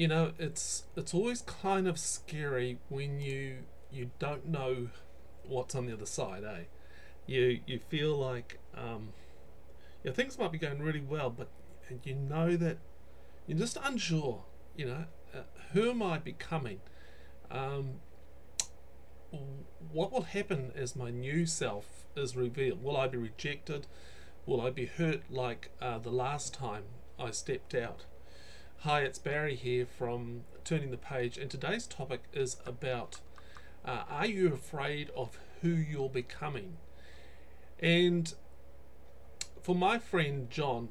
you 0.00 0.08
know, 0.08 0.32
it's 0.38 0.84
it's 0.96 1.12
always 1.12 1.42
kind 1.42 1.86
of 1.86 1.98
scary 1.98 2.78
when 2.88 3.20
you 3.20 3.58
you 3.92 4.10
don't 4.18 4.48
know 4.48 4.88
what's 5.46 5.74
on 5.74 5.84
the 5.84 5.92
other 5.92 6.06
side, 6.06 6.42
eh? 6.42 6.62
You 7.26 7.60
you 7.66 7.80
feel 7.90 8.16
like 8.16 8.58
um, 8.74 9.10
yeah, 10.02 10.12
things 10.12 10.38
might 10.38 10.52
be 10.52 10.56
going 10.56 10.80
really 10.80 11.02
well, 11.02 11.28
but 11.28 11.48
you 12.02 12.14
know 12.14 12.56
that 12.56 12.78
you're 13.46 13.58
just 13.58 13.76
unsure. 13.84 14.44
You 14.74 14.86
know, 14.86 15.04
uh, 15.34 15.42
who 15.74 15.90
am 15.90 16.02
I 16.02 16.16
becoming? 16.16 16.80
Um, 17.50 17.96
what 19.92 20.10
will 20.10 20.22
happen 20.22 20.72
as 20.74 20.96
my 20.96 21.10
new 21.10 21.44
self 21.44 22.06
is 22.16 22.34
revealed? 22.34 22.82
Will 22.82 22.96
I 22.96 23.06
be 23.06 23.18
rejected? 23.18 23.86
Will 24.46 24.62
I 24.62 24.70
be 24.70 24.86
hurt 24.86 25.30
like 25.30 25.72
uh, 25.78 25.98
the 25.98 26.10
last 26.10 26.54
time 26.54 26.84
I 27.18 27.32
stepped 27.32 27.74
out? 27.74 28.06
Hi, 28.84 29.00
it's 29.00 29.18
Barry 29.18 29.56
here 29.56 29.84
from 29.84 30.44
Turning 30.64 30.90
the 30.90 30.96
Page, 30.96 31.36
and 31.36 31.50
today's 31.50 31.86
topic 31.86 32.22
is 32.32 32.56
about 32.64 33.20
uh, 33.84 34.04
Are 34.08 34.24
you 34.24 34.54
afraid 34.54 35.10
of 35.14 35.38
who 35.60 35.68
you're 35.68 36.08
becoming? 36.08 36.78
And 37.78 38.32
for 39.60 39.74
my 39.74 39.98
friend 39.98 40.48
John, 40.48 40.88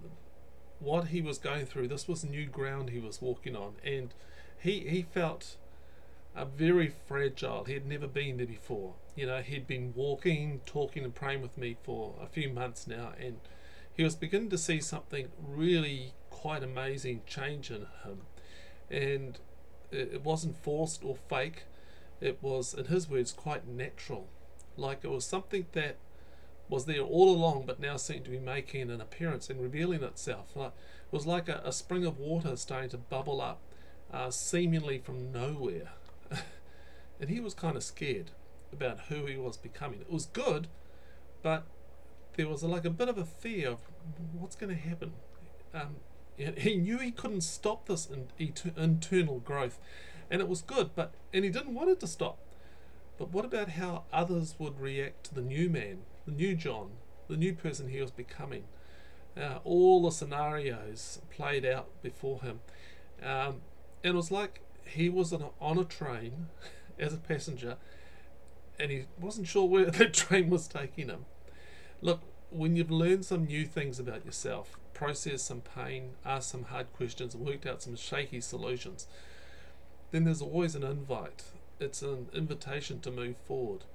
what 0.77 1.07
he 1.07 1.19
was 1.19 1.39
going 1.39 1.65
through, 1.65 1.87
this 1.87 2.07
was 2.07 2.23
new 2.23 2.45
ground 2.45 2.91
he 2.91 2.99
was 2.99 3.23
walking 3.23 3.55
on, 3.55 3.77
and 3.83 4.13
he 4.59 4.81
he 4.81 5.01
felt 5.01 5.55
uh, 6.35 6.45
very 6.45 6.93
fragile. 7.07 7.63
He 7.63 7.73
had 7.73 7.87
never 7.87 8.05
been 8.05 8.37
there 8.37 8.45
before. 8.45 8.93
You 9.15 9.25
know, 9.25 9.41
he'd 9.41 9.65
been 9.65 9.93
walking, 9.95 10.61
talking, 10.67 11.03
and 11.03 11.15
praying 11.15 11.41
with 11.41 11.57
me 11.57 11.75
for 11.81 12.13
a 12.21 12.27
few 12.27 12.51
months 12.51 12.85
now, 12.85 13.13
and 13.19 13.39
he 13.99 14.05
was 14.05 14.15
beginning 14.15 14.49
to 14.49 14.57
see 14.57 14.79
something 14.79 15.27
really 15.45 16.13
quite 16.29 16.63
amazing 16.63 17.21
change 17.27 17.69
in 17.69 17.85
him, 18.05 18.21
and 18.89 19.37
it, 19.91 20.23
wasn't 20.23 20.55
forced 20.63 21.03
or 21.03 21.17
fake. 21.27 21.63
It 22.21 22.41
was, 22.41 22.73
in 22.73 22.85
his 22.85 23.09
words, 23.09 23.33
quite 23.33 23.67
natural, 23.67 24.29
like 24.77 24.99
it 25.03 25.09
was 25.09 25.25
something 25.25 25.65
that 25.73 25.97
was 26.69 26.85
there 26.85 27.01
all 27.01 27.29
along, 27.29 27.65
but 27.65 27.81
now 27.81 27.97
seemed 27.97 28.23
to 28.23 28.31
be 28.31 28.39
making 28.39 28.89
an 28.89 29.01
appearance 29.01 29.49
and 29.49 29.59
revealing 29.59 30.01
itself. 30.01 30.55
Like, 30.55 30.71
it 30.71 31.11
was 31.11 31.27
like 31.27 31.49
a, 31.49 31.61
a 31.65 31.73
spring 31.73 32.05
of 32.05 32.19
water 32.19 32.55
starting 32.55 32.91
to 32.91 32.97
bubble 32.97 33.41
up, 33.41 33.59
uh, 34.13 34.31
seemingly 34.31 34.99
from 34.99 35.33
nowhere. 35.33 35.89
and 37.19 37.29
he 37.29 37.41
was 37.41 37.53
kind 37.53 37.75
of 37.75 37.83
scared 37.83 38.31
about 38.71 38.97
who 39.09 39.25
he 39.25 39.35
was 39.35 39.57
becoming. 39.57 39.99
It 39.99 40.09
was 40.09 40.25
good, 40.25 40.69
but 41.43 41.65
there 42.39 42.47
was 42.47 42.63
like 42.63 42.85
a 42.85 42.89
bit 42.89 43.09
of 43.09 43.17
a 43.17 43.25
fear 43.25 43.67
of 43.67 43.79
what's 44.31 44.55
going 44.55 44.73
to 44.73 44.81
happen. 44.81 45.11
Um, 45.73 45.97
he 46.37 46.77
knew 46.77 46.97
he 46.97 47.11
couldn't 47.11 47.41
stop 47.41 47.87
this 47.87 48.07
in, 48.07 48.53
internal 48.77 49.41
growth, 49.41 49.77
and 50.31 50.39
it 50.39 50.47
was 50.47 50.61
good, 50.61 50.91
but 50.95 51.11
and 51.33 51.43
he 51.43 51.51
didn't 51.51 51.73
want 51.73 51.89
it 51.89 51.99
to 51.99 52.07
stop. 52.07 52.37
But 53.17 53.33
what 53.33 53.43
about 53.43 53.71
how 53.71 54.05
others 54.13 54.55
would 54.57 54.79
react 54.79 55.25
to 55.25 55.35
the 55.35 55.41
new 55.41 55.69
man, 55.69 56.03
the 56.25 56.31
new 56.31 56.55
John, 56.55 56.91
the 57.27 57.35
new 57.35 57.53
person 57.53 57.89
he 57.89 57.99
was 57.99 58.11
becoming? 58.11 58.63
Uh, 59.35 59.59
all 59.65 60.01
the 60.01 60.11
scenarios 60.11 61.19
played 61.29 61.65
out 61.65 61.89
before 62.01 62.39
him. 62.41 62.61
Um, 63.21 63.55
and 64.01 64.13
it 64.13 64.15
was 64.15 64.31
like 64.31 64.61
he 64.85 65.09
was 65.09 65.33
on 65.33 65.41
a, 65.41 65.49
on 65.59 65.77
a 65.77 65.83
train 65.83 66.47
as 66.99 67.13
a 67.13 67.17
passenger 67.17 67.75
and 68.79 68.91
he 68.91 69.03
wasn't 69.19 69.45
sure 69.45 69.65
where 69.67 69.85
the 69.91 70.07
train 70.07 70.49
was 70.49 70.69
taking 70.69 71.09
him. 71.09 71.25
Look, 72.01 72.21
when 72.49 72.75
you've 72.75 72.91
learned 72.91 73.25
some 73.25 73.45
new 73.45 73.65
things 73.65 73.99
about 73.99 74.25
yourself, 74.25 74.77
processed 74.93 75.45
some 75.45 75.61
pain, 75.61 76.11
asked 76.25 76.49
some 76.49 76.65
hard 76.65 76.91
questions, 76.93 77.35
worked 77.35 77.65
out 77.65 77.81
some 77.81 77.95
shaky 77.95 78.41
solutions, 78.41 79.07
then 80.11 80.23
there's 80.23 80.41
always 80.41 80.75
an 80.75 80.83
invite 80.83 81.43
it's 81.79 82.01
an 82.01 82.27
invitation 82.33 82.99
to 83.01 83.11
move 83.11 83.37
forward. 83.45 83.85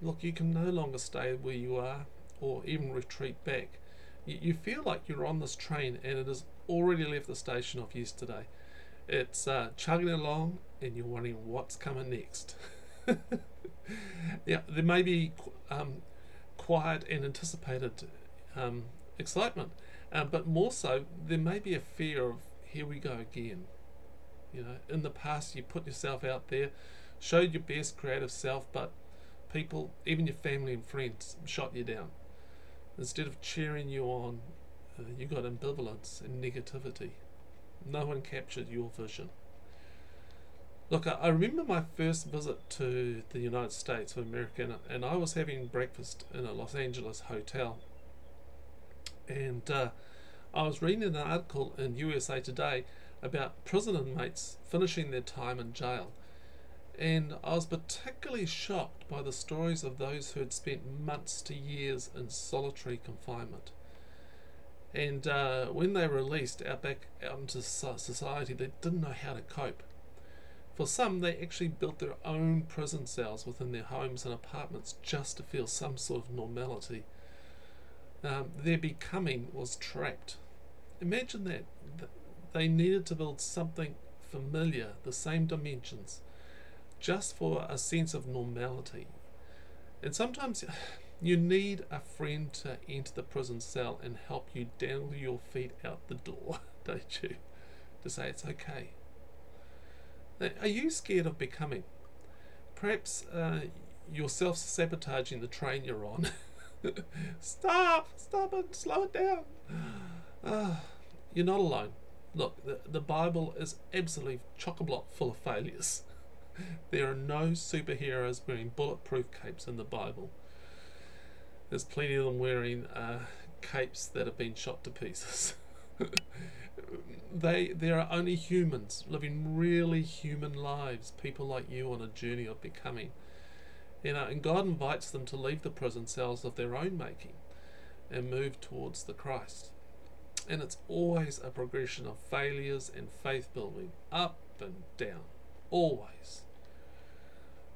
Look, 0.00 0.22
you 0.22 0.32
can 0.32 0.52
no 0.52 0.70
longer 0.70 0.98
stay 0.98 1.34
where 1.34 1.54
you 1.54 1.76
are 1.76 2.06
or 2.40 2.62
even 2.64 2.92
retreat 2.92 3.42
back. 3.44 3.78
You, 4.24 4.52
feel 4.54 4.82
like 4.84 5.08
you're 5.08 5.26
on 5.26 5.40
this 5.40 5.56
train 5.56 5.98
and 6.04 6.18
it 6.18 6.26
has 6.26 6.44
already 6.68 7.04
left 7.04 7.26
the 7.26 7.34
station 7.34 7.80
of 7.80 7.94
yesterday. 7.94 8.46
It's 9.08 9.48
uh, 9.48 9.70
chugging 9.76 10.10
along 10.10 10.58
and 10.82 10.94
you're 10.94 11.06
wondering 11.06 11.46
what's 11.46 11.76
coming 11.76 12.10
next. 12.10 12.54
yeah, 14.46 14.60
there 14.68 14.84
may 14.84 15.02
be 15.02 15.32
um, 15.70 16.02
quiet 16.68 17.02
and 17.08 17.24
anticipated 17.24 18.06
um, 18.54 18.82
excitement, 19.18 19.72
uh, 20.12 20.22
but 20.22 20.46
more 20.46 20.70
so, 20.70 21.06
there 21.26 21.38
may 21.38 21.58
be 21.58 21.74
a 21.74 21.80
fear 21.80 22.28
of 22.28 22.36
here 22.62 22.84
we 22.84 22.98
go 22.98 23.16
again. 23.18 23.64
You 24.52 24.60
know, 24.64 24.76
in 24.86 25.00
the 25.00 25.08
past, 25.08 25.56
you 25.56 25.62
put 25.62 25.86
yourself 25.86 26.24
out 26.24 26.48
there, 26.48 26.68
showed 27.18 27.54
your 27.54 27.62
best 27.62 27.96
creative 27.96 28.30
self, 28.30 28.70
but 28.70 28.92
people, 29.50 29.94
even 30.04 30.26
your 30.26 30.36
family 30.36 30.74
and 30.74 30.84
friends, 30.84 31.38
shot 31.46 31.74
you 31.74 31.84
down. 31.84 32.10
Instead 32.98 33.26
of 33.26 33.40
cheering 33.40 33.88
you 33.88 34.04
on, 34.04 34.40
uh, 34.98 35.04
you 35.18 35.24
got 35.24 35.44
ambivalence 35.44 36.20
and 36.20 36.44
negativity. 36.44 37.12
No 37.90 38.04
one 38.04 38.20
captured 38.20 38.68
your 38.68 38.90
vision. 38.90 39.30
Look, 40.90 41.06
I, 41.06 41.28
remember 41.28 41.64
my 41.64 41.82
first 41.96 42.26
visit 42.26 42.70
to 42.70 43.22
the 43.30 43.38
United 43.38 43.72
States 43.72 44.16
of 44.16 44.26
America, 44.26 44.62
and, 44.62 44.74
and 44.88 45.04
I 45.04 45.16
was 45.16 45.34
having 45.34 45.66
breakfast 45.66 46.24
in 46.32 46.46
a 46.46 46.52
Los 46.52 46.74
Angeles 46.74 47.20
hotel. 47.20 47.78
And 49.28 49.70
uh, 49.70 49.90
I 50.54 50.62
was 50.62 50.80
reading 50.80 51.02
an 51.04 51.16
article 51.16 51.74
in 51.76 51.96
USA 51.96 52.40
Today 52.40 52.84
about 53.22 53.64
prison 53.66 53.96
inmates 53.96 54.56
finishing 54.70 55.10
their 55.10 55.20
time 55.20 55.60
in 55.60 55.74
jail 55.74 56.10
and 56.98 57.36
I 57.44 57.54
was 57.54 57.66
particularly 57.66 58.44
shocked 58.44 59.08
by 59.08 59.22
the 59.22 59.32
stories 59.32 59.84
of 59.84 59.98
those 59.98 60.32
who 60.32 60.40
had 60.40 60.52
spent 60.52 61.00
months 61.00 61.40
to 61.42 61.54
years 61.54 62.10
in 62.14 62.28
solitary 62.28 63.00
confinement. 63.02 63.70
And 64.92 65.26
uh, 65.28 65.66
when 65.66 65.92
they 65.92 66.08
were 66.08 66.16
released 66.16 66.60
out 66.66 66.82
back 66.82 67.06
out 67.24 67.38
into 67.38 67.62
society, 67.62 68.52
they 68.52 68.72
didn't 68.80 69.02
know 69.02 69.12
how 69.12 69.34
to 69.34 69.42
cope. 69.42 69.82
For 70.78 70.86
some, 70.86 71.18
they 71.18 71.36
actually 71.38 71.66
built 71.66 71.98
their 71.98 72.14
own 72.24 72.62
prison 72.62 73.08
cells 73.08 73.44
within 73.44 73.72
their 73.72 73.82
homes 73.82 74.24
and 74.24 74.32
apartments 74.32 74.94
just 75.02 75.36
to 75.38 75.42
feel 75.42 75.66
some 75.66 75.96
sort 75.96 76.26
of 76.26 76.30
normality. 76.30 77.02
Um, 78.22 78.52
their 78.56 78.78
becoming 78.78 79.48
was 79.52 79.74
trapped. 79.74 80.36
Imagine 81.00 81.42
that. 81.44 81.64
They 82.52 82.68
needed 82.68 83.06
to 83.06 83.16
build 83.16 83.40
something 83.40 83.96
familiar, 84.22 84.92
the 85.02 85.10
same 85.12 85.46
dimensions, 85.46 86.20
just 87.00 87.36
for 87.36 87.66
a 87.68 87.76
sense 87.76 88.14
of 88.14 88.28
normality. 88.28 89.08
And 90.00 90.14
sometimes 90.14 90.64
you 91.20 91.36
need 91.36 91.86
a 91.90 91.98
friend 91.98 92.52
to 92.52 92.78
enter 92.88 93.14
the 93.16 93.24
prison 93.24 93.60
cell 93.60 93.98
and 94.00 94.16
help 94.28 94.50
you 94.54 94.68
dangle 94.78 95.16
your 95.16 95.40
feet 95.40 95.72
out 95.84 96.06
the 96.06 96.14
door, 96.14 96.60
don't 96.84 97.18
you? 97.20 97.34
To 98.04 98.08
say 98.08 98.28
it's 98.28 98.44
okay. 98.44 98.90
Are 100.40 100.68
you 100.68 100.90
scared 100.90 101.26
of 101.26 101.38
becoming? 101.38 101.84
Perhaps 102.74 103.26
uh, 103.26 103.62
you're 104.12 104.28
self 104.28 104.56
sabotaging 104.56 105.40
the 105.40 105.46
train 105.46 105.84
you're 105.84 106.04
on. 106.06 106.28
stop! 107.40 108.08
Stop 108.16 108.54
it! 108.54 108.74
Slow 108.74 109.04
it 109.04 109.12
down! 109.12 109.44
Uh, 110.44 110.76
you're 111.34 111.46
not 111.46 111.60
alone. 111.60 111.90
Look, 112.34 112.64
the, 112.64 112.78
the 112.88 113.00
Bible 113.00 113.54
is 113.58 113.76
absolutely 113.92 114.40
chock 114.56 114.80
a 114.80 114.84
block 114.84 115.10
full 115.12 115.30
of 115.30 115.36
failures. 115.38 116.02
There 116.90 117.08
are 117.08 117.14
no 117.14 117.50
superheroes 117.50 118.40
wearing 118.44 118.72
bulletproof 118.74 119.26
capes 119.30 119.68
in 119.68 119.76
the 119.76 119.84
Bible. 119.84 120.30
There's 121.70 121.84
plenty 121.84 122.16
of 122.16 122.24
them 122.24 122.40
wearing 122.40 122.86
uh, 122.86 123.20
capes 123.62 124.06
that 124.06 124.26
have 124.26 124.36
been 124.36 124.54
shot 124.56 124.82
to 124.82 124.90
pieces. 124.90 125.54
they 127.34 127.68
there 127.68 128.00
are 128.00 128.08
only 128.10 128.34
humans 128.34 129.04
living 129.08 129.56
really 129.56 130.02
human 130.02 130.54
lives, 130.54 131.12
people 131.22 131.46
like 131.46 131.70
you 131.70 131.92
on 131.92 132.02
a 132.02 132.08
journey 132.08 132.46
of 132.46 132.60
becoming. 132.60 133.10
You 134.02 134.12
know, 134.12 134.24
and 134.24 134.42
God 134.42 134.64
invites 134.64 135.10
them 135.10 135.24
to 135.26 135.36
leave 135.36 135.62
the 135.62 135.70
prison 135.70 136.06
cells 136.06 136.44
of 136.44 136.54
their 136.54 136.76
own 136.76 136.96
making 136.96 137.34
and 138.10 138.30
move 138.30 138.60
towards 138.60 139.02
the 139.02 139.12
Christ. 139.12 139.70
And 140.48 140.62
it's 140.62 140.78
always 140.88 141.40
a 141.42 141.50
progression 141.50 142.06
of 142.06 142.16
failures 142.30 142.90
and 142.96 143.08
faith 143.22 143.52
building, 143.52 143.90
up 144.12 144.38
and 144.60 144.84
down, 144.96 145.22
always 145.70 146.42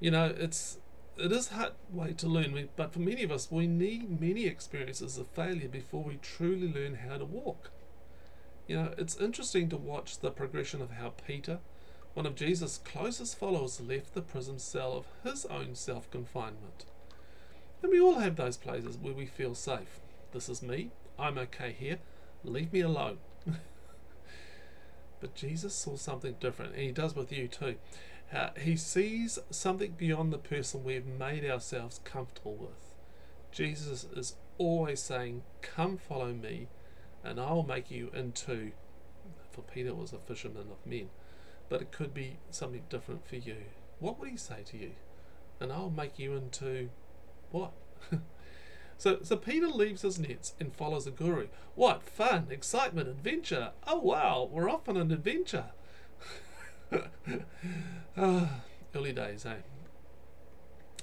you 0.03 0.11
know, 0.11 0.35
it's 0.37 0.79
it 1.17 1.31
is 1.31 1.53
a 1.53 1.55
hard 1.55 1.73
way 1.93 2.13
to 2.15 2.27
learn, 2.27 2.69
but 2.75 2.93
for 2.93 2.99
many 2.99 3.23
of 3.23 3.31
us, 3.31 3.49
we 3.53 3.69
need 3.69 4.21
many 4.21 4.47
experiences 4.47 5.17
of 5.17 5.29
failure 5.29 5.69
before 5.69 6.03
we 6.03 6.17
truly 6.17 6.73
learn 6.73 6.97
how 7.09 7.19
to 7.19 7.25
walk. 7.25 7.71
You 8.73 8.79
know, 8.79 8.95
it's 8.97 9.19
interesting 9.19 9.69
to 9.69 9.77
watch 9.77 10.21
the 10.21 10.31
progression 10.31 10.81
of 10.81 10.93
how 10.93 11.13
Peter, 11.27 11.59
one 12.15 12.25
of 12.25 12.35
Jesus' 12.35 12.79
closest 12.79 13.39
followers, 13.39 13.83
left 13.83 14.15
the 14.15 14.23
prison 14.23 14.59
cell 14.59 14.95
of 14.95 15.05
his 15.23 15.45
own 15.45 15.75
self 15.75 16.11
confinement. 16.11 16.87
And 17.83 17.93
we 17.93 18.01
all 18.01 18.21
have 18.21 18.37
those 18.37 18.57
places 18.57 18.97
where 18.97 19.13
we 19.13 19.27
feel 19.27 19.55
safe. 19.55 20.01
This 20.33 20.49
is 20.49 20.63
me. 20.63 20.91
I'm 21.19 21.37
okay 21.37 21.77
here. 21.79 21.99
Leave 22.45 22.73
me 22.73 22.81
alone. 22.81 23.19
But 25.21 25.35
Jesus 25.35 25.75
saw 25.75 25.97
something 25.97 26.37
different, 26.41 26.73
and 26.73 26.83
he 26.83 26.93
does 26.93 27.15
with 27.15 27.31
you 27.31 27.49
too. 27.49 27.77
Uh, 28.35 28.49
he 28.59 28.75
sees 28.75 29.39
something 29.51 29.97
beyond 29.99 30.33
the 30.33 30.39
person 30.39 30.83
we've 30.83 31.07
made 31.07 31.45
ourselves 31.45 32.01
comfortable 32.05 32.57
with. 32.57 32.95
Jesus 33.53 34.05
is 34.17 34.37
always 34.57 35.01
saying, 35.01 35.43
Come 35.61 35.99
follow 35.99 36.33
me, 36.33 36.69
and 37.25 37.41
I'll 37.41 37.63
make 37.63 37.91
you 37.91 38.11
into. 38.15 38.73
For 39.51 39.63
Peter 39.63 39.95
was 39.95 40.13
a 40.13 40.19
fisherman 40.19 40.69
of 40.71 40.87
men, 40.87 41.11
but 41.69 41.83
it 41.83 41.93
could 41.93 42.15
be 42.15 42.39
something 42.51 42.85
different 42.89 43.27
for 43.27 43.37
you. 43.37 43.57
What 43.99 44.19
would 44.19 44.31
he 44.31 44.37
say 44.37 44.63
to 44.67 44.79
you? 44.79 44.93
And 45.61 45.71
I'll 45.71 45.91
make 45.91 46.19
you 46.19 46.35
into 46.35 46.89
what? 47.51 47.73
so, 48.99 49.19
so 49.23 49.37
Peter 49.37 49.69
leaves 49.69 50.03
his 50.03 50.19
nets 50.19 50.55
and 50.59 50.75
follows 50.75 51.05
the 51.05 51.11
guru. 51.11 51.49
What 51.75 52.03
fun, 52.03 52.49
excitement, 52.51 53.09
adventure! 53.09 53.73
Oh 53.87 53.99
wow, 53.99 54.49
we're 54.51 54.71
off 54.71 54.89
on 54.89 54.97
an 54.97 55.13
adventure. 55.13 55.67
ah, 58.17 58.61
early 58.95 59.13
days, 59.13 59.47
eh? 59.47 59.57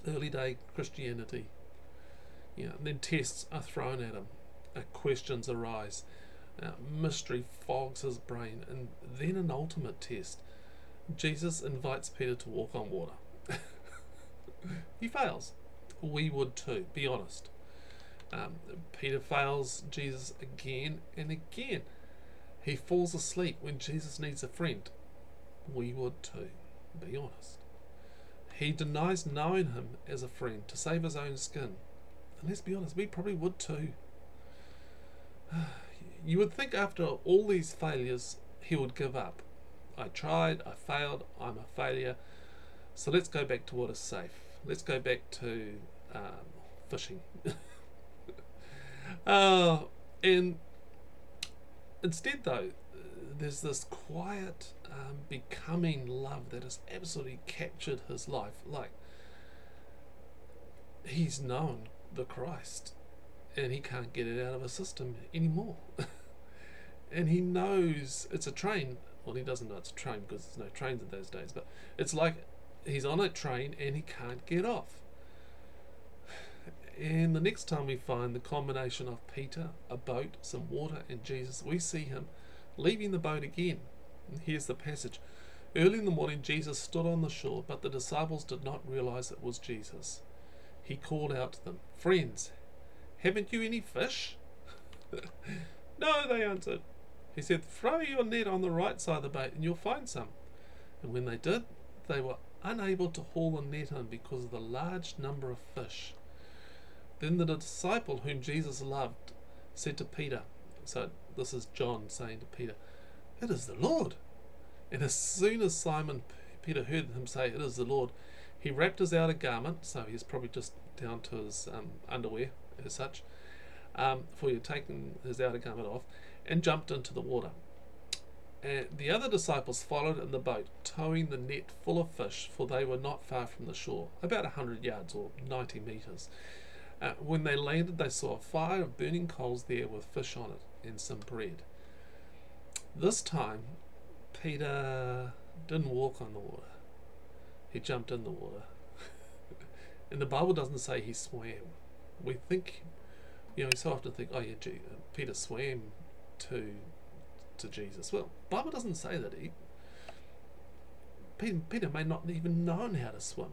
Early 0.08 0.30
day 0.30 0.58
Christianity. 0.76 1.48
Yeah, 2.56 2.72
and 2.78 2.86
then 2.86 3.00
tests 3.00 3.46
are 3.52 3.62
thrown 3.62 4.02
at 4.04 4.14
him, 4.14 4.28
questions 4.94 5.50
arise, 5.50 6.04
uh, 6.62 6.72
mystery 6.90 7.46
fogs 7.66 8.02
his 8.02 8.18
brain, 8.18 8.66
and 8.70 8.90
then 9.18 9.36
an 9.36 9.52
ultimate 9.52 10.02
test. 10.02 10.40
Jesus 11.16 11.62
invites 11.62 12.10
Peter 12.10 12.36
to 12.36 12.50
walk 12.50 12.72
on 12.74 12.90
water. 12.90 13.14
he 15.00 15.08
fails. 15.08 15.54
We 16.02 16.30
would 16.30 16.56
too, 16.56 16.86
be 16.94 17.08
honest. 17.08 17.50
Um, 18.32 18.56
Peter 18.98 19.20
fails 19.20 19.84
Jesus 19.90 20.34
again 20.42 21.00
and 21.18 21.32
again. 21.32 21.82
He 22.62 22.76
falls 22.76 23.16
asleep 23.16 23.58
when 23.62 23.80
Jesus 23.80 24.20
needs 24.20 24.44
a 24.44 24.48
friend 24.48 24.90
we 25.74 25.94
would 25.94 26.22
too, 26.24 26.50
be 27.00 27.16
honest. 27.16 27.58
He 28.56 28.72
denies 28.72 29.26
knowing 29.26 29.72
him 29.72 29.90
as 30.08 30.24
a 30.24 30.28
friend 30.28 30.68
to 30.68 30.78
save 30.78 31.04
his 31.04 31.16
own 31.16 31.38
skin. 31.38 31.76
And 32.40 32.50
let's 32.50 32.62
be 32.62 32.76
honest, 32.76 32.96
we 32.96 33.06
probably 33.06 33.36
would 33.36 33.60
too. 33.60 33.90
You 36.26 36.38
would 36.40 36.54
think 36.54 36.74
after 36.74 37.04
all 37.04 37.48
these 37.48 37.74
failures, 37.74 38.38
he 38.60 38.76
would 38.76 38.96
give 38.96 39.16
up. 39.16 39.42
I 39.98 40.08
tried, 40.10 40.62
I 40.66 40.74
failed, 40.74 41.26
I'm 41.40 41.58
a 41.58 41.64
failure. 41.76 42.16
So 42.96 43.12
let's 43.12 43.28
go 43.28 43.46
back 43.46 43.66
to 43.68 43.76
what 43.76 43.90
is 43.90 44.00
safe. 44.00 44.32
Let's 44.66 44.82
go 44.82 45.00
back 45.00 45.30
to 45.32 45.76
um, 46.14 46.46
fishing. 46.90 47.22
uh, 49.28 49.80
and 50.22 50.58
instead, 52.04 52.44
though, 52.44 52.72
there's 53.38 53.62
this 53.62 53.86
quiet 53.86 54.74
um, 54.86 55.20
becoming 55.30 56.06
love 56.08 56.50
that 56.50 56.64
has 56.64 56.80
absolutely 56.94 57.40
captured 57.48 58.02
his 58.08 58.28
life. 58.28 58.62
Like, 58.66 58.92
he's 61.06 61.42
known 61.42 61.88
the 62.14 62.26
Christ 62.26 62.94
and 63.64 63.74
he 63.74 63.80
can't 63.80 64.14
get 64.14 64.28
it 64.28 64.46
out 64.46 64.54
of 64.54 64.62
his 64.62 64.72
system 64.72 65.16
anymore. 65.34 65.76
and 67.12 67.30
he 67.30 67.42
knows 67.42 68.28
it's 68.32 68.48
a 68.48 68.52
train. 68.52 68.98
Well, 69.26 69.36
he 69.36 69.44
doesn't 69.44 69.70
know 69.70 69.78
it's 69.78 69.92
a 69.92 69.96
train 69.96 70.24
because 70.28 70.46
there's 70.46 70.58
no 70.58 70.74
trains 70.74 71.02
in 71.02 71.10
those 71.10 71.30
days, 71.30 71.52
but 71.52 71.68
it's 71.98 72.14
like 72.14 72.46
he's 72.86 73.06
on 73.06 73.20
a 73.20 73.30
train 73.30 73.76
and 73.80 73.96
he 73.96 74.02
can't 74.02 74.46
get 74.46 74.66
off. 74.66 75.00
And 77.00 77.36
the 77.36 77.40
next 77.40 77.68
time 77.68 77.88
we 77.88 77.96
find 77.96 78.36
the 78.36 78.40
combination 78.40 79.08
of 79.08 79.26
Peter, 79.34 79.70
a 79.90 79.96
boat, 79.96 80.36
some 80.42 80.70
water, 80.70 81.04
and 81.08 81.24
Jesus, 81.24 81.64
we 81.64 81.80
see 81.80 82.04
him 82.04 82.28
leaving 82.76 83.12
the 83.12 83.20
boat 83.20 83.44
again. 83.44 83.80
And 84.30 84.42
here's 84.42 84.66
the 84.66 84.76
passage. 84.76 85.20
Early 85.76 86.00
in 86.00 86.06
the 86.06 86.12
morning, 86.12 86.42
Jesus 86.42 86.78
stood 86.78 87.06
on 87.06 87.22
the 87.22 87.30
shore, 87.30 87.64
but 87.66 87.82
the 87.82 87.90
disciples 87.90 88.44
did 88.44 88.64
not 88.64 88.82
realize 88.90 89.32
it 89.32 89.44
was 89.44 89.60
Jesus. 89.60 90.22
He 90.84 90.96
called 90.96 91.32
out 91.32 91.54
to 91.54 91.66
them, 91.66 91.80
Friends, 91.96 92.52
haven't 93.20 93.52
you 93.52 93.62
any 93.62 93.82
fish? 93.82 94.38
no, 96.00 96.28
they 96.28 96.44
answered. 96.44 96.82
He 97.36 97.42
said, 97.42 97.64
Throw 97.64 98.00
your 98.00 98.24
net 98.24 98.48
on 98.48 98.62
the 98.62 98.72
right 98.72 99.00
side 99.00 99.18
of 99.18 99.24
the 99.24 99.30
boat 99.30 99.54
and 99.54 99.64
you'll 99.64 99.76
find 99.76 100.08
some. 100.08 100.30
And 101.02 101.14
when 101.14 101.26
they 101.26 101.38
did, 101.38 101.64
they 102.08 102.22
were 102.22 102.38
unable 102.64 103.10
to 103.10 103.22
haul 103.22 103.52
the 103.52 103.62
net 103.62 103.92
in 103.92 104.08
because 104.08 104.46
of 104.46 104.52
the 104.52 104.60
large 104.60 105.16
number 105.18 105.52
of 105.52 105.60
fish. 105.60 106.14
Then 107.20 107.38
the 107.38 107.46
disciple 107.46 108.22
whom 108.24 108.42
Jesus 108.42 108.82
loved 108.82 109.34
said 109.76 109.98
to 109.98 110.06
Peter, 110.06 110.42
so 110.86 111.10
this 111.38 111.54
is 111.54 111.68
John 111.74 112.06
saying 112.08 112.40
to 112.40 112.46
Peter, 112.46 112.76
It 113.42 113.50
is 113.50 113.68
the 113.68 113.76
Lord. 113.76 114.16
And 114.92 115.04
as 115.04 115.14
soon 115.14 115.62
as 115.62 115.76
Simon 115.76 116.24
Peter 116.62 116.84
heard 116.84 117.12
him 117.12 117.28
say, 117.28 117.48
It 117.48 117.62
is 117.62 117.76
the 117.76 117.84
Lord, 117.84 118.12
he 118.60 118.72
wrapped 118.72 119.00
his 119.00 119.14
outer 119.14 119.34
garment, 119.34 119.86
so 119.86 120.06
he's 120.10 120.24
probably 120.24 120.50
just 120.50 120.74
down 120.98 121.22
to 121.22 121.36
his 121.38 121.70
um, 121.72 121.92
underwear 122.10 122.50
as 122.86 122.94
such, 122.94 123.24
um, 123.96 124.24
for 124.36 124.50
he 124.50 124.56
had 124.56 124.64
taken 124.64 125.20
his 125.26 125.40
outer 125.40 125.58
garment 125.58 125.88
off, 125.88 126.04
and 126.46 126.64
jumped 126.64 126.92
into 126.92 127.14
the 127.14 127.22
water. 127.22 127.52
And 128.62 128.88
the 128.98 129.10
other 129.10 129.30
disciples 129.30 129.84
followed 129.84 130.20
in 130.20 130.32
the 130.32 130.40
boat, 130.40 130.68
towing 130.84 131.28
the 131.28 131.38
net 131.38 131.72
full 131.84 132.00
of 132.00 132.12
fish, 132.12 132.50
for 132.52 132.68
they 132.68 132.84
were 132.84 132.98
not 132.98 133.24
far 133.24 133.48
from 133.48 133.66
the 133.66 133.74
shore, 133.74 134.10
about 134.22 134.46
a 134.46 134.50
hundred 134.50 134.84
yards 134.84 135.16
or 135.16 135.32
ninety 135.48 135.80
metres. 135.80 136.30
Uh, 137.02 137.14
when 137.20 137.44
they 137.44 137.56
landed, 137.56 137.98
they 137.98 138.10
saw 138.10 138.36
a 138.36 138.40
fire 138.40 138.82
of 138.82 138.98
burning 138.98 139.28
coals 139.28 139.64
there 139.64 139.88
with 139.88 140.04
fish 140.06 140.36
on 140.36 140.52
it 140.52 140.88
and 140.88 141.00
some 141.00 141.20
bread. 141.20 141.64
This 142.96 143.22
time, 143.22 143.62
Peter 144.34 145.34
didn't 145.68 145.90
walk 145.90 146.22
on 146.22 146.34
the 146.34 146.40
water. 146.40 146.64
He 147.70 147.80
jumped 147.80 148.12
in 148.12 148.24
the 148.24 148.30
water. 148.32 148.64
and 150.12 150.22
the 150.22 150.26
Bible 150.26 150.54
doesn't 150.54 150.80
say 150.80 151.00
he 151.00 151.14
swam. 151.14 151.72
We 152.24 152.38
think, 152.48 152.84
you 153.56 153.64
know, 153.64 153.70
we 153.74 153.78
so 153.78 153.92
often 153.92 154.12
think, 154.12 154.30
oh 154.34 154.40
yeah, 154.40 154.56
G- 154.60 154.82
uh, 154.86 154.96
Peter 155.14 155.34
swam 155.34 155.92
to 156.40 156.76
to 157.58 157.68
Jesus. 157.68 158.14
Well, 158.14 158.30
Bible 158.50 158.72
doesn't 158.72 158.96
say 158.96 159.18
that. 159.18 159.34
He, 159.34 159.52
Peter, 161.38 161.60
Peter 161.70 161.90
may 161.90 162.04
not 162.04 162.30
even 162.30 162.66
known 162.66 162.96
how 162.96 163.10
to 163.10 163.20
swim. 163.20 163.52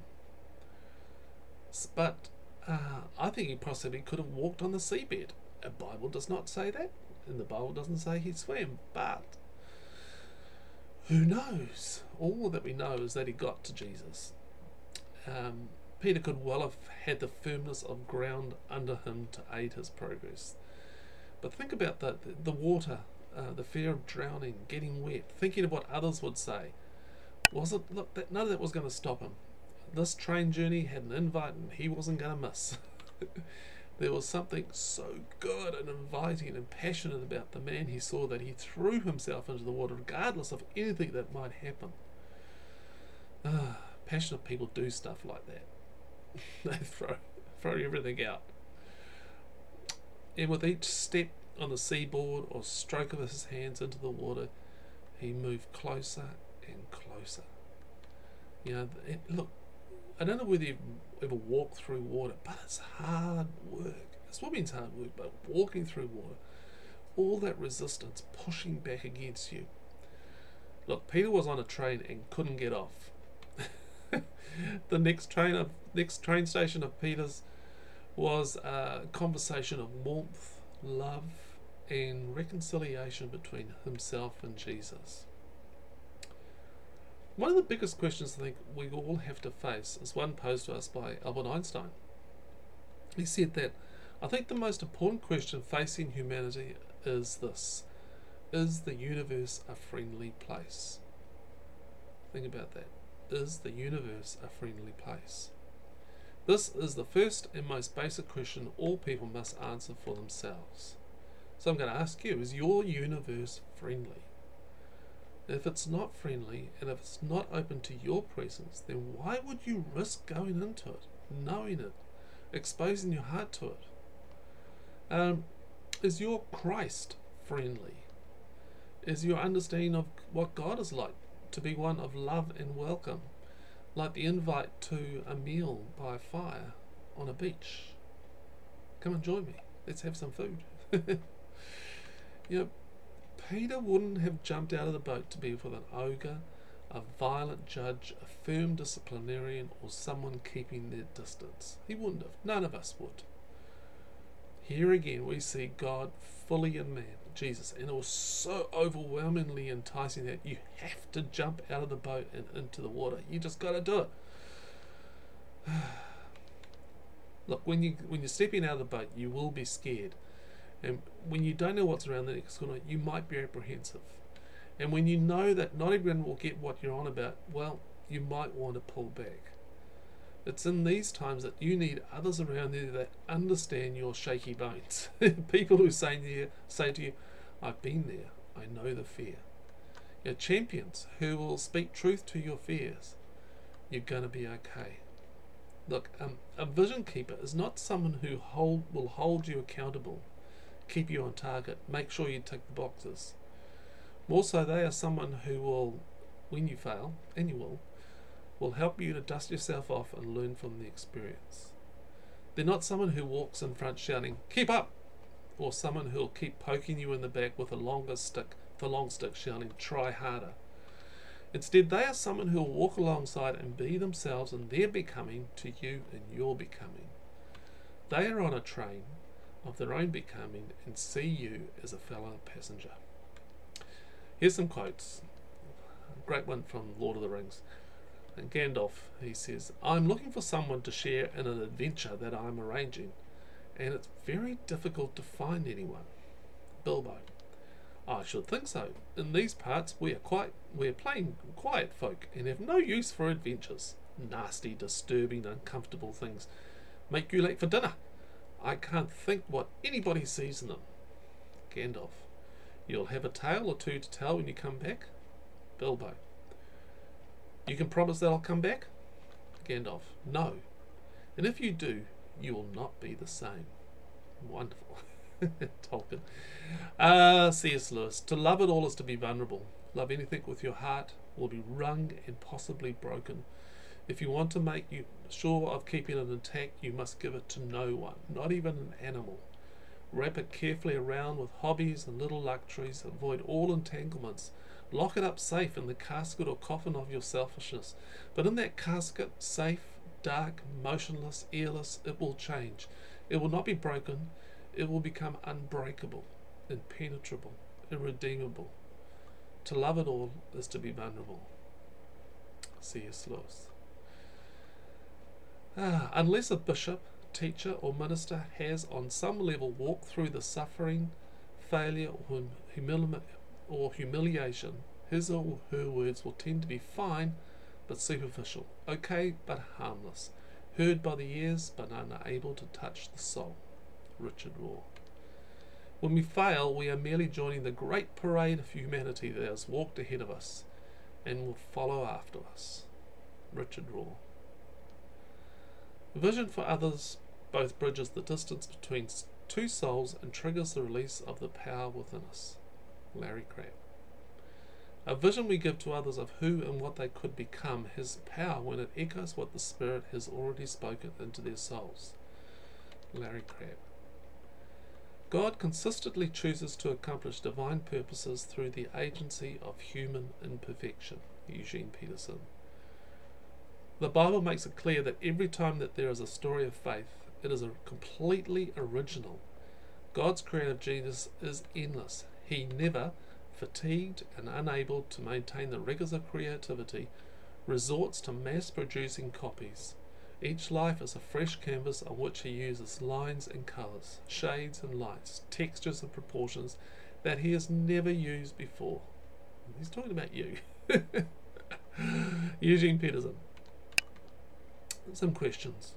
But 1.95 2.29
uh, 2.67 3.03
I 3.19 3.31
think 3.31 3.49
he 3.49 3.57
possibly 3.57 4.01
could 4.01 4.19
have 4.19 4.29
walked 4.29 4.63
on 4.63 4.73
the 4.73 4.79
seabed. 4.79 5.31
The 5.63 5.71
Bible 5.71 6.09
does 6.09 6.29
not 6.29 6.49
say 6.49 6.71
that 6.71 6.91
and 7.27 7.41
the 7.41 7.45
Bible 7.45 7.73
doesn't 7.73 7.99
say 7.99 8.19
he 8.19 8.33
swam, 8.33 8.79
but 8.95 9.25
who 11.09 11.25
knows? 11.25 12.03
All 12.19 12.49
that 12.51 12.65
we 12.65 12.73
know 12.73 12.95
is 12.95 13.15
that 13.15 13.27
he 13.27 13.33
got 13.33 13.65
to 13.65 13.75
Jesus. 13.75 14.33
Um, 15.27 15.69
Peter 16.01 16.21
could 16.21 16.45
well 16.45 16.61
have 16.61 16.77
had 17.05 17.21
the 17.21 17.29
firmness 17.29 17.83
of 17.83 18.07
ground 18.07 18.55
under 18.71 18.97
him 18.97 19.29
to 19.33 19.43
aid 19.53 19.75
his 19.75 19.89
progress. 19.91 20.55
But 21.41 21.53
think 21.53 21.73
about 21.73 22.01
the, 22.01 22.17
the, 22.43 22.53
water, 22.53 23.01
uh, 23.37 23.53
the 23.55 23.65
fear 23.65 23.91
of 23.91 24.07
drowning, 24.07 24.55
getting 24.69 25.03
wet, 25.03 25.31
thinking 25.37 25.65
of 25.65 25.73
what 25.73 25.91
others 25.91 26.23
would 26.23 26.39
say. 26.39 26.73
Wasn't 27.53 27.95
Look, 27.95 28.15
that, 28.15 28.31
none 28.31 28.43
of 28.45 28.49
that 28.51 28.61
was 28.61 28.73
going 28.73 28.87
to 28.87 28.95
stop 28.95 29.21
him. 29.21 29.33
This 29.95 30.15
train 30.15 30.53
journey 30.53 30.85
had 30.85 31.05
an 31.05 31.13
invite 31.13 31.55
and 31.55 31.73
he 31.73 31.89
wasn't 31.89 32.19
going 32.19 32.35
to 32.35 32.49
miss. 32.49 32.77
There 33.99 34.13
was 34.13 34.29
something 34.29 34.67
so 34.73 35.21
good 35.41 35.75
and 35.75 35.89
inviting 35.89 36.55
and 36.55 36.69
passionate 36.69 37.23
about 37.23 37.53
the 37.53 37.61
man 37.61 37.87
he 37.87 37.99
saw 37.99 38.27
that 38.27 38.43
he 38.43 38.53
threw 38.53 39.01
himself 39.01 39.49
into 39.49 39.65
the 39.65 39.73
water 39.73 39.95
regardless 39.95 40.53
of 40.53 40.65
anything 40.77 41.13
that 41.13 41.33
might 41.33 41.53
happen. 41.53 41.93
Ah, 43.43 43.79
passionate 44.05 44.45
people 44.45 44.71
do 44.75 44.91
stuff 44.91 45.25
like 45.25 45.47
that. 45.47 45.65
they 46.65 46.77
throw 46.77 47.17
throw 47.61 47.73
everything 47.73 48.25
out. 48.25 48.43
And 50.37 50.51
with 50.51 50.65
each 50.65 50.85
step 50.85 51.29
on 51.59 51.71
the 51.71 51.79
seaboard 51.79 52.47
or 52.51 52.63
stroke 52.63 53.13
of 53.13 53.21
his 53.21 53.47
hands 53.47 53.81
into 53.81 53.99
the 53.99 54.11
water, 54.11 54.49
he 55.19 55.33
moved 55.33 55.73
closer 55.73 56.31
and 56.67 56.91
closer. 56.91 57.43
You 58.65 58.75
know, 58.75 58.89
it, 59.07 59.21
look, 59.31 59.49
I 60.21 60.25
don't 60.25 60.39
know 60.39 60.45
whether 60.45 60.65
you've 60.65 60.79
ever 61.23 61.35
walked 61.35 61.77
through 61.77 62.03
water, 62.03 62.35
but 62.45 62.59
it's 62.65 62.79
hard 62.79 63.49
work. 63.71 63.95
It's 64.29 64.43
what 64.43 64.53
means 64.53 64.73
hard 64.73 64.95
work, 64.97 65.11
but 65.17 65.33
walking 65.49 65.87
through 65.87 66.11
water, 66.13 66.35
all 67.17 67.39
that 67.39 67.59
resistance 67.59 68.23
pushing 68.33 68.77
back 68.77 69.05
against 69.05 69.53
you. 69.53 69.67
Look, 70.87 71.11
Peter 71.11 71.31
was 71.31 71.47
on 71.47 71.59
a 71.59 71.65
train 71.65 72.03
and 72.09 72.29
couldn't 72.31 72.57
get 72.57 72.73
off. 72.73 73.11
the 74.89 74.99
next 74.99 75.31
train 75.31 75.55
of 75.55 75.71
next 75.95 76.23
train 76.23 76.47
station 76.47 76.83
of 76.83 77.01
Peter's 77.01 77.43
was 78.17 78.57
a 78.57 79.03
conversation 79.13 79.79
of 79.79 79.93
warmth, 80.05 80.61
love, 80.83 81.25
and 81.91 82.35
reconciliation 82.35 83.29
between 83.29 83.75
himself 83.85 84.43
and 84.43 84.57
Jesus. 84.57 85.27
One 87.37 87.51
of 87.51 87.57
the 87.57 87.63
biggest 87.63 87.99
questions 87.99 88.37
I 88.39 88.45
think 88.45 88.57
we 88.75 88.89
all 88.89 89.17
have 89.17 89.43
to 89.43 89.51
face 89.51 89.99
is 90.03 90.17
one 90.17 90.33
posed 90.33 90.67
to 90.67 90.75
us 90.75 90.89
by 90.89 91.19
Albert 91.25 91.47
Einstein. 91.47 91.91
He 93.15 93.27
said 93.27 93.53
that 93.55 93.73
I 94.23 94.27
think 94.27 94.49
the 94.49 94.55
most 94.55 94.81
important 94.83 95.21
question 95.21 95.61
facing 95.61 96.13
humanity 96.13 96.77
is 97.05 97.37
this 97.37 97.85
Is 98.53 98.81
the 98.81 98.95
universe 98.95 99.61
a 99.69 99.75
friendly 99.75 100.33
place? 100.41 101.01
Think 102.33 102.47
about 102.47 102.73
that. 102.73 102.89
Is 103.31 103.59
the 103.59 103.73
universe 103.73 104.39
a 104.43 104.49
friendly 104.49 104.93
place? 104.93 105.51
This 106.47 106.69
is 106.77 106.95
the 106.95 107.05
first 107.05 107.49
and 107.53 107.67
most 107.67 107.97
basic 107.97 108.29
question 108.29 108.71
all 108.79 108.97
people 108.97 109.27
must 109.27 109.61
answer 109.61 109.95
for 110.05 110.15
themselves. 110.15 110.95
So 111.59 111.71
I'm 111.71 111.77
going 111.77 111.91
to 111.91 111.99
ask 111.99 112.25
you 112.25 112.41
is 112.41 112.55
your 112.55 112.85
universe 112.85 113.61
friendly? 113.75 114.23
If 115.49 115.67
it's 115.67 115.89
not 115.89 116.17
friendly 116.17 116.71
and 116.81 116.89
if 116.89 117.01
it's 117.01 117.19
not 117.21 117.49
open 117.53 117.81
to 117.81 117.95
your 117.95 118.23
presence, 118.23 118.83
then 118.87 119.15
why 119.17 119.41
would 119.45 119.61
you 119.65 119.85
risk 119.93 120.27
going 120.27 120.63
into 120.63 120.91
it, 120.91 121.07
knowing 121.31 121.81
it, 121.81 121.93
exposing 122.53 123.13
your 123.13 123.23
heart 123.23 123.53
to 123.55 123.67
it? 123.67 123.85
Um, 125.11 125.45
is 126.01 126.21
your 126.21 126.43
Christ 126.53 127.17
friendly? 127.45 128.05
Is 129.03 129.25
your 129.25 129.39
understanding 129.39 129.97
of 129.97 130.07
what 130.33 130.55
God 130.55 130.79
is 130.79 130.93
like 130.93 131.15
to 131.57 131.61
be 131.63 131.75
one 131.75 131.99
of 131.99 132.15
love 132.15 132.53
and 132.59 132.77
welcome, 132.77 133.23
like 133.95 134.13
the 134.13 134.27
invite 134.27 134.79
to 134.79 135.25
a 135.27 135.35
meal 135.35 135.87
by 135.99 136.17
a 136.17 136.19
fire 136.19 136.75
on 137.17 137.31
a 137.31 137.33
beach? 137.33 137.95
Come 139.01 139.15
and 139.15 139.23
join 139.23 139.47
me. 139.47 139.55
Let's 139.87 140.03
have 140.03 140.19
some 140.19 140.33
food. 140.33 140.59
you 140.93 141.19
know, 142.51 142.69
Peter 143.49 143.79
wouldn't 143.79 144.21
have 144.21 144.43
jumped 144.43 144.75
out 144.75 144.87
of 144.87 144.93
the 144.93 144.99
boat 144.99 145.31
to 145.31 145.39
be 145.39 145.55
with 145.55 145.73
an 145.73 145.85
ogre, 145.95 146.41
a 146.91 147.01
violent 147.19 147.65
judge, 147.65 148.15
a 148.21 148.27
firm 148.45 148.75
disciplinarian, 148.75 149.71
or 149.83 149.89
someone 149.89 150.43
keeping 150.45 150.91
their 150.91 151.07
distance. 151.15 151.79
He 151.89 151.95
wouldn't 151.95 152.21
have. 152.21 152.33
None 152.45 152.67
of 152.67 152.75
us 152.75 152.95
would. 152.99 153.23
Here 154.61 154.93
again, 154.93 155.25
we 155.25 155.41
see 155.41 155.71
God 155.75 156.11
fully 156.47 156.77
in 156.77 156.95
man, 156.95 157.17
Jesus, 157.37 157.75
and 157.79 157.89
it 157.89 157.95
was 157.95 158.07
so 158.07 158.69
overwhelmingly 158.73 159.69
enticing 159.69 160.27
that 160.27 160.41
you 160.43 160.57
have 160.77 161.11
to 161.13 161.23
jump 161.23 161.63
out 161.71 161.83
of 161.83 161.91
the 161.91 161.97
boat 161.97 162.27
and 162.33 162.45
into 162.55 162.81
the 162.81 162.89
water. 162.89 163.19
You 163.31 163.39
just 163.39 163.59
got 163.59 163.73
to 163.73 163.81
do 163.81 163.99
it. 164.01 164.11
Look, 167.47 167.63
when 167.65 167.83
you 167.83 167.97
when 168.09 168.21
you're 168.21 168.29
stepping 168.29 168.65
out 168.65 168.73
of 168.73 168.79
the 168.81 168.85
boat, 168.85 169.09
you 169.17 169.31
will 169.31 169.51
be 169.51 169.65
scared, 169.65 170.15
and 170.83 171.03
when 171.29 171.45
you 171.45 171.55
don't 171.55 171.77
know 171.77 171.85
what's 171.85 172.07
around 172.07 172.27
the 172.27 172.35
next 172.35 172.59
corner, 172.59 172.81
you 172.89 172.99
might 172.99 173.29
be 173.29 173.39
apprehensive. 173.39 174.01
And 174.79 174.93
when 174.93 175.07
you 175.07 175.19
know 175.19 175.55
that 175.55 175.77
not 175.79 175.93
everyone 175.93 176.25
will 176.25 176.35
get 176.35 176.59
what 176.59 176.79
you're 176.83 176.93
on 176.93 177.07
about, 177.07 177.37
well, 177.53 177.81
you 178.09 178.21
might 178.21 178.55
want 178.55 178.75
to 178.75 178.81
pull 178.81 179.05
back. 179.05 179.53
It's 180.47 180.65
in 180.65 180.85
these 180.85 181.11
times 181.11 181.43
that 181.43 181.55
you 181.59 181.77
need 181.77 182.03
others 182.13 182.41
around 182.41 182.73
you 182.75 182.93
that 182.93 183.09
understand 183.29 183.97
your 183.97 184.15
shaky 184.15 184.55
bones. 184.55 185.09
People 185.51 185.77
who 185.77 185.91
say 185.91 186.17
to, 186.19 186.29
you, 186.29 186.51
say 186.69 186.93
to 186.93 187.03
you, 187.03 187.13
I've 187.61 187.83
been 187.83 188.05
there, 188.07 188.31
I 188.57 188.67
know 188.67 188.95
the 188.95 189.03
fear. 189.03 189.35
Your 190.25 190.35
champions 190.35 191.09
who 191.19 191.37
will 191.37 191.59
speak 191.59 191.93
truth 191.93 192.25
to 192.27 192.39
your 192.39 192.59
fears. 192.59 193.17
You're 193.91 194.03
going 194.03 194.23
to 194.23 194.29
be 194.29 194.47
okay. 194.47 194.99
Look, 195.89 196.11
um, 196.21 196.39
a 196.57 196.65
vision 196.65 197.03
keeper 197.03 197.35
is 197.43 197.55
not 197.55 197.81
someone 197.81 198.19
who 198.23 198.39
hold, 198.39 198.85
will 198.93 199.09
hold 199.09 199.49
you 199.49 199.59
accountable, 199.59 200.21
keep 200.89 201.11
you 201.11 201.25
on 201.25 201.33
target, 201.33 201.79
make 201.89 202.13
sure 202.13 202.29
you 202.29 202.39
tick 202.39 202.65
the 202.69 202.73
boxes. 202.73 203.35
More 204.29 204.45
so, 204.45 204.65
they 204.65 204.83
are 204.83 204.93
someone 204.93 205.41
who 205.45 205.61
will, 205.61 206.01
when 206.51 206.69
you 206.69 206.77
fail, 206.77 207.15
and 207.37 207.49
you 207.49 207.57
will, 207.57 207.81
will 208.59 208.73
help 208.73 209.01
you 209.01 209.13
to 209.13 209.21
dust 209.21 209.51
yourself 209.51 209.91
off 209.91 210.13
and 210.15 210.35
learn 210.35 210.55
from 210.55 210.79
the 210.79 210.87
experience. 210.87 211.73
They're 212.55 212.65
not 212.65 212.85
someone 212.85 213.11
who 213.11 213.25
walks 213.25 213.63
in 213.63 213.75
front 213.75 213.99
shouting, 213.99 214.39
Keep 214.51 214.71
up! 214.71 214.91
or 215.59 215.73
someone 215.73 216.11
who'll 216.11 216.29
keep 216.29 216.59
poking 216.59 216.99
you 216.99 217.13
in 217.13 217.23
the 217.23 217.29
back 217.29 217.59
with 217.59 217.73
a 217.73 217.77
longer 217.77 218.17
stick, 218.17 218.55
the 218.79 218.89
long 218.89 219.11
stick 219.11 219.35
shouting, 219.35 219.73
Try 219.79 220.11
harder. 220.11 220.53
Instead, 221.55 221.91
they 221.91 222.05
are 222.05 222.15
someone 222.15 222.49
who 222.49 222.59
will 222.59 222.73
walk 222.73 222.97
alongside 222.97 223.57
and 223.57 223.77
be 223.77 223.97
themselves 223.97 224.53
in 224.53 224.69
their 224.69 224.89
becoming 224.89 225.49
to 225.57 225.73
you 225.81 226.03
in 226.13 226.37
your 226.37 226.55
becoming. 226.55 227.09
They 228.09 228.27
are 228.27 228.41
on 228.41 228.53
a 228.53 228.61
train 228.61 229.03
of 229.65 229.79
their 229.79 229.95
own 229.95 230.09
becoming 230.09 230.73
and 230.85 230.99
see 230.99 231.27
you 231.27 231.69
as 231.83 231.93
a 231.93 231.99
fellow 231.99 232.41
passenger. 232.45 232.93
Here's 234.39 234.55
some 234.55 234.69
quotes. 234.69 235.23
A 236.11 236.27
great 236.27 236.47
one 236.47 236.63
from 236.63 236.95
Lord 236.99 237.17
of 237.17 237.23
the 237.23 237.29
Rings. 237.29 237.63
And 238.37 238.51
Gandalf, 238.51 238.91
he 239.21 239.33
says, 239.33 239.73
I'm 239.83 240.07
looking 240.07 240.31
for 240.31 240.43
someone 240.43 240.83
to 240.83 240.91
share 240.91 241.31
in 241.37 241.47
an 241.47 241.63
adventure 241.63 242.17
that 242.21 242.35
I'm 242.35 242.61
arranging, 242.61 243.13
and 243.77 243.95
it's 243.95 244.09
very 244.27 244.59
difficult 244.67 245.17
to 245.17 245.23
find 245.23 245.67
anyone. 245.67 246.05
Bilbo, 246.85 247.17
I 248.07 248.23
should 248.23 248.47
think 248.47 248.69
so. 248.69 248.89
In 249.17 249.33
these 249.33 249.55
parts, 249.55 249.95
we 249.99 250.13
are 250.13 250.17
quite 250.17 250.53
we 250.77 250.89
are 250.89 250.93
plain 250.93 251.37
quiet 251.57 251.93
folk 251.93 252.29
and 252.35 252.47
have 252.47 252.61
no 252.61 252.77
use 252.77 253.11
for 253.11 253.29
adventures. 253.29 253.95
Nasty, 254.19 254.75
disturbing, 254.75 255.45
uncomfortable 255.45 256.13
things 256.13 256.47
make 257.11 257.33
you 257.33 257.43
late 257.43 257.59
for 257.59 257.67
dinner. 257.67 257.95
I 258.63 258.77
can't 258.77 259.13
think 259.13 259.45
what 259.49 259.69
anybody 259.85 260.25
sees 260.25 260.63
in 260.63 260.69
them. 260.69 260.81
Gandalf, 261.75 262.11
you'll 262.87 263.07
have 263.07 263.25
a 263.25 263.29
tale 263.29 263.69
or 263.69 263.77
two 263.77 263.99
to 263.99 264.11
tell 264.11 264.37
when 264.37 264.49
you 264.49 264.55
come 264.55 264.79
back. 264.79 265.07
Bilbo, 265.79 266.15
you 267.67 267.77
can 267.77 267.89
promise 267.89 268.21
that 268.21 268.27
I'll 268.27 268.39
come 268.39 268.61
back? 268.61 268.87
Gandalf, 269.69 270.03
no. 270.25 270.55
And 271.37 271.47
if 271.47 271.61
you 271.61 271.73
do, 271.73 272.03
you 272.41 272.55
will 272.55 272.69
not 272.75 273.01
be 273.01 273.15
the 273.15 273.27
same. 273.27 273.67
Wonderful. 274.49 274.99
Tolkien. 275.83 276.21
Uh, 276.99 277.51
C.S. 277.51 277.93
Lewis. 277.93 278.21
To 278.21 278.37
love 278.37 278.61
it 278.61 278.69
all 278.69 278.87
is 278.87 278.95
to 278.97 279.03
be 279.03 279.17
vulnerable. 279.17 279.67
Love 279.95 280.11
anything 280.11 280.43
with 280.47 280.63
your 280.63 280.75
heart 280.75 281.13
will 281.37 281.49
be 281.49 281.63
wrung 281.67 282.13
and 282.27 282.41
possibly 282.41 282.93
broken. 282.93 283.45
If 284.09 284.21
you 284.21 284.31
want 284.31 284.51
to 284.53 284.61
make 284.61 284.87
you 284.91 285.05
sure 285.29 285.69
of 285.69 285.85
keeping 285.85 286.17
it 286.17 286.31
intact, 286.31 286.83
you 286.83 286.93
must 286.93 287.19
give 287.19 287.35
it 287.35 287.49
to 287.51 287.61
no 287.61 287.97
one, 287.97 288.15
not 288.33 288.53
even 288.53 288.77
an 288.77 288.95
animal. 289.03 289.41
Wrap 290.13 290.39
it 290.39 290.53
carefully 290.53 290.95
around 290.95 291.39
with 291.39 291.51
hobbies 291.61 292.07
and 292.07 292.19
little 292.21 292.41
luxuries. 292.41 293.05
Avoid 293.05 293.43
all 293.43 293.73
entanglements. 293.73 294.53
Lock 294.93 295.17
it 295.17 295.25
up 295.25 295.39
safe 295.39 295.77
in 295.77 295.87
the 295.87 295.95
casket 295.95 296.47
or 296.47 296.57
coffin 296.57 296.95
of 296.95 297.11
your 297.11 297.23
selfishness. 297.23 297.95
But 298.35 298.47
in 298.47 298.55
that 298.55 298.77
casket, 298.77 299.33
safe, 299.39 299.81
dark, 300.23 300.63
motionless, 300.83 301.47
airless, 301.53 302.01
it 302.05 302.21
will 302.21 302.35
change. 302.35 302.89
It 303.29 303.37
will 303.37 303.49
not 303.49 303.65
be 303.65 303.75
broken. 303.75 304.31
It 304.75 304.89
will 304.89 305.01
become 305.01 305.39
unbreakable, 305.45 306.25
impenetrable, 306.69 307.55
irredeemable. 307.91 308.71
To 309.65 309.75
love 309.75 309.99
it 309.99 310.07
all 310.07 310.31
is 310.57 310.69
to 310.69 310.79
be 310.79 310.93
vulnerable. 310.93 311.49
C.S. 312.81 313.27
Lewis. 313.29 313.67
Ah, 315.77 316.11
unless 316.15 316.51
a 316.51 316.57
bishop, 316.57 317.01
teacher, 317.33 317.73
or 317.73 317.93
minister 317.93 318.45
has 318.59 318.87
on 318.91 319.11
some 319.11 319.41
level 319.41 319.71
walked 319.71 320.05
through 320.05 320.31
the 320.31 320.41
suffering, 320.41 321.11
failure, 321.59 322.11
or 322.29 322.43
humili- 322.77 323.21
or 323.69 323.93
humiliation, 323.93 324.83
his 325.11 325.31
or 325.31 325.59
her 325.71 325.91
words 325.91 326.25
will 326.25 326.33
tend 326.33 326.63
to 326.63 326.69
be 326.69 326.79
fine 326.79 327.35
but 327.89 328.01
superficial, 328.01 328.67
okay 328.89 329.35
but 329.47 329.63
harmless, 329.79 330.31
heard 330.77 331.03
by 331.03 331.15
the 331.15 331.39
ears 331.39 331.73
but 331.77 331.91
unable 331.91 332.55
to 332.55 332.65
touch 332.67 333.11
the 333.13 333.19
soul. 333.19 333.57
Richard 334.19 334.55
Rohr. 334.61 334.83
When 336.01 336.15
we 336.15 336.23
fail, 336.23 336.75
we 336.75 336.89
are 336.91 336.97
merely 336.97 337.27
joining 337.27 337.63
the 337.63 337.71
great 337.71 338.17
parade 338.17 338.59
of 338.59 338.71
humanity 338.71 339.31
that 339.31 339.49
has 339.49 339.69
walked 339.69 339.99
ahead 339.99 340.21
of 340.21 340.31
us 340.31 340.65
and 341.25 341.47
will 341.47 341.59
follow 341.73 342.05
after 342.05 342.41
us. 342.53 342.85
Richard 343.53 343.87
Rohr. 343.89 344.17
Vision 346.15 346.47
for 346.47 346.67
others 346.67 347.19
both 347.53 347.79
bridges 347.79 348.11
the 348.11 348.21
distance 348.21 348.67
between 348.67 349.09
two 349.49 349.69
souls 349.69 350.17
and 350.21 350.33
triggers 350.33 350.75
the 350.75 350.83
release 350.83 351.23
of 351.27 351.41
the 351.41 351.49
power 351.49 351.89
within 351.89 352.23
us. 352.29 352.57
Larry 353.21 353.45
Crabb. 353.49 353.73
A 355.07 355.15
vision 355.15 355.47
we 355.47 355.57
give 355.57 355.79
to 355.81 355.93
others 355.93 356.19
of 356.19 356.33
who 356.41 356.63
and 356.63 356.81
what 356.81 356.97
they 356.97 357.09
could 357.09 357.37
become 357.37 357.87
has 357.97 358.19
power 358.27 358.61
when 358.61 358.81
it 358.81 358.91
echoes 358.97 359.37
what 359.37 359.53
the 359.53 359.59
Spirit 359.59 360.05
has 360.13 360.29
already 360.29 360.67
spoken 360.67 361.13
into 361.21 361.41
their 361.41 361.57
souls. 361.57 362.15
Larry 363.15 363.43
Crabb. 363.47 363.77
God 365.31 365.59
consistently 365.59 366.29
chooses 366.29 366.77
to 366.77 366.91
accomplish 366.91 367.41
divine 367.41 367.81
purposes 367.81 368.45
through 368.45 368.71
the 368.71 368.89
agency 368.95 369.59
of 369.63 369.81
human 369.81 370.31
imperfection. 370.43 371.19
Eugene 371.49 371.91
Peterson. 371.99 372.41
The 373.99 374.09
Bible 374.09 374.43
makes 374.43 374.67
it 374.67 374.77
clear 374.77 375.03
that 375.03 375.17
every 375.23 375.49
time 375.49 375.79
that 375.79 375.95
there 375.95 376.11
is 376.11 376.21
a 376.21 376.27
story 376.27 376.65
of 376.65 376.75
faith, 376.75 377.07
it 377.43 377.51
is 377.51 377.63
a 377.63 377.71
completely 377.85 378.73
original. 378.77 379.39
God's 380.13 380.43
creative 380.43 380.81
genius 380.81 381.29
is 381.41 381.63
endless. 381.75 382.25
He 382.47 382.65
never, 382.65 383.11
fatigued 383.53 384.23
and 384.37 384.49
unable 384.49 385.03
to 385.11 385.21
maintain 385.21 385.71
the 385.71 385.81
rigors 385.81 386.13
of 386.13 386.31
creativity, 386.31 387.09
resorts 387.67 388.21
to 388.21 388.33
mass 388.33 388.71
producing 388.71 389.33
copies. 389.33 389.97
Each 390.41 390.71
life 390.71 391.03
is 391.03 391.17
a 391.17 391.19
fresh 391.19 391.57
canvas 391.57 392.05
on 392.05 392.19
which 392.19 392.43
he 392.43 392.51
uses 392.51 393.03
lines 393.03 393.49
and 393.49 393.67
colours, 393.67 394.21
shades 394.29 394.83
and 394.83 395.01
lights, 395.01 395.43
textures 395.51 396.03
and 396.03 396.13
proportions, 396.13 396.77
that 397.25 397.41
he 397.41 397.53
has 397.53 397.69
never 397.69 398.11
used 398.11 398.57
before. 398.57 399.01
He's 399.77 399.91
talking 399.91 400.13
about 400.13 400.33
you. 400.33 400.59
Eugene 402.61 403.01
Peterson. 403.01 403.35
Some 405.13 405.33
questions. 405.33 405.95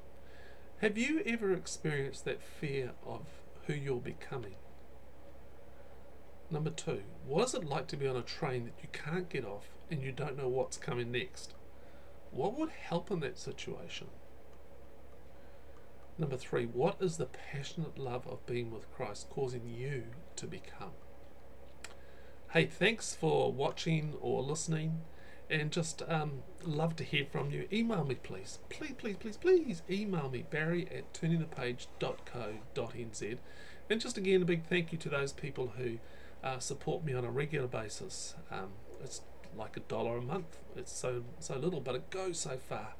Have 0.81 0.97
you 0.97 1.21
ever 1.27 1.53
experienced 1.53 2.25
that 2.25 2.41
fear 2.41 2.93
of 3.05 3.25
who 3.67 3.73
you're 3.73 3.97
becoming? 3.97 4.55
Number 6.51 6.71
two, 6.71 7.03
what 7.27 7.45
is 7.45 7.53
it 7.53 7.63
like 7.63 7.87
to 7.87 7.97
be 7.97 8.07
on 8.07 8.15
a 8.15 8.21
train 8.21 8.65
that 8.65 8.81
you 8.81 8.89
can't 8.91 9.29
get 9.29 9.45
off 9.45 9.69
and 9.91 10.01
you 10.01 10.11
don't 10.11 10.37
know 10.37 10.47
what's 10.47 10.77
coming 10.77 11.11
next? 11.11 11.53
What 12.31 12.57
would 12.57 12.69
help 12.69 13.11
in 13.11 13.19
that 13.19 13.37
situation? 13.37 14.07
Number 16.17 16.37
three, 16.37 16.65
what 16.65 16.97
is 16.99 17.17
the 17.17 17.27
passionate 17.27 17.97
love 17.97 18.27
of 18.27 18.45
being 18.45 18.71
with 18.71 18.91
Christ 18.91 19.29
causing 19.29 19.67
you 19.67 20.05
to 20.35 20.47
become? 20.47 20.91
Hey, 22.51 22.65
thanks 22.65 23.15
for 23.15 23.53
watching 23.53 24.15
or 24.19 24.41
listening 24.41 25.01
and 25.49 25.71
just 25.71 26.03
um, 26.07 26.43
love 26.63 26.95
to 26.97 27.03
hear 27.03 27.25
from 27.31 27.49
you. 27.51 27.67
Email 27.71 28.05
me, 28.05 28.15
please. 28.15 28.57
Please, 28.69 28.93
please, 28.97 29.17
please, 29.17 29.37
please 29.37 29.83
email 29.89 30.29
me, 30.29 30.43
barry 30.49 30.87
at 30.93 31.13
turningthepage.co.nz. 31.13 33.37
And 33.89 34.01
just 34.01 34.17
again, 34.17 34.41
a 34.41 34.45
big 34.45 34.65
thank 34.65 34.91
you 34.91 34.97
to 34.99 35.09
those 35.09 35.31
people 35.31 35.73
who 35.77 35.99
uh, 36.43 36.59
support 36.59 37.03
me 37.03 37.13
on 37.13 37.25
a 37.25 37.31
regular 37.31 37.67
basis. 37.67 38.35
Um, 38.51 38.69
it's 39.03 39.21
like 39.57 39.77
a 39.77 39.81
dollar 39.81 40.17
a 40.17 40.21
month. 40.21 40.57
It's 40.75 40.91
so 40.91 41.23
so 41.39 41.57
little, 41.57 41.81
but 41.81 41.95
it 41.95 42.09
goes 42.09 42.39
so 42.39 42.57
far. 42.57 42.93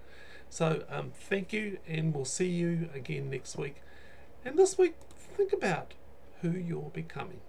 So 0.50 0.84
um, 0.89 1.12
thank 1.13 1.53
you, 1.53 1.77
and 1.88 2.13
we'll 2.13 2.25
see 2.25 2.50
you 2.50 2.89
again 2.93 3.29
next 3.29 3.58
week. 3.58 3.81
And 4.43 4.58
this 4.58 4.77
week, 4.77 4.96
think 5.38 5.53
about 5.53 5.93
who 6.41 6.51
you're 6.51 6.91
becoming. 6.93 7.41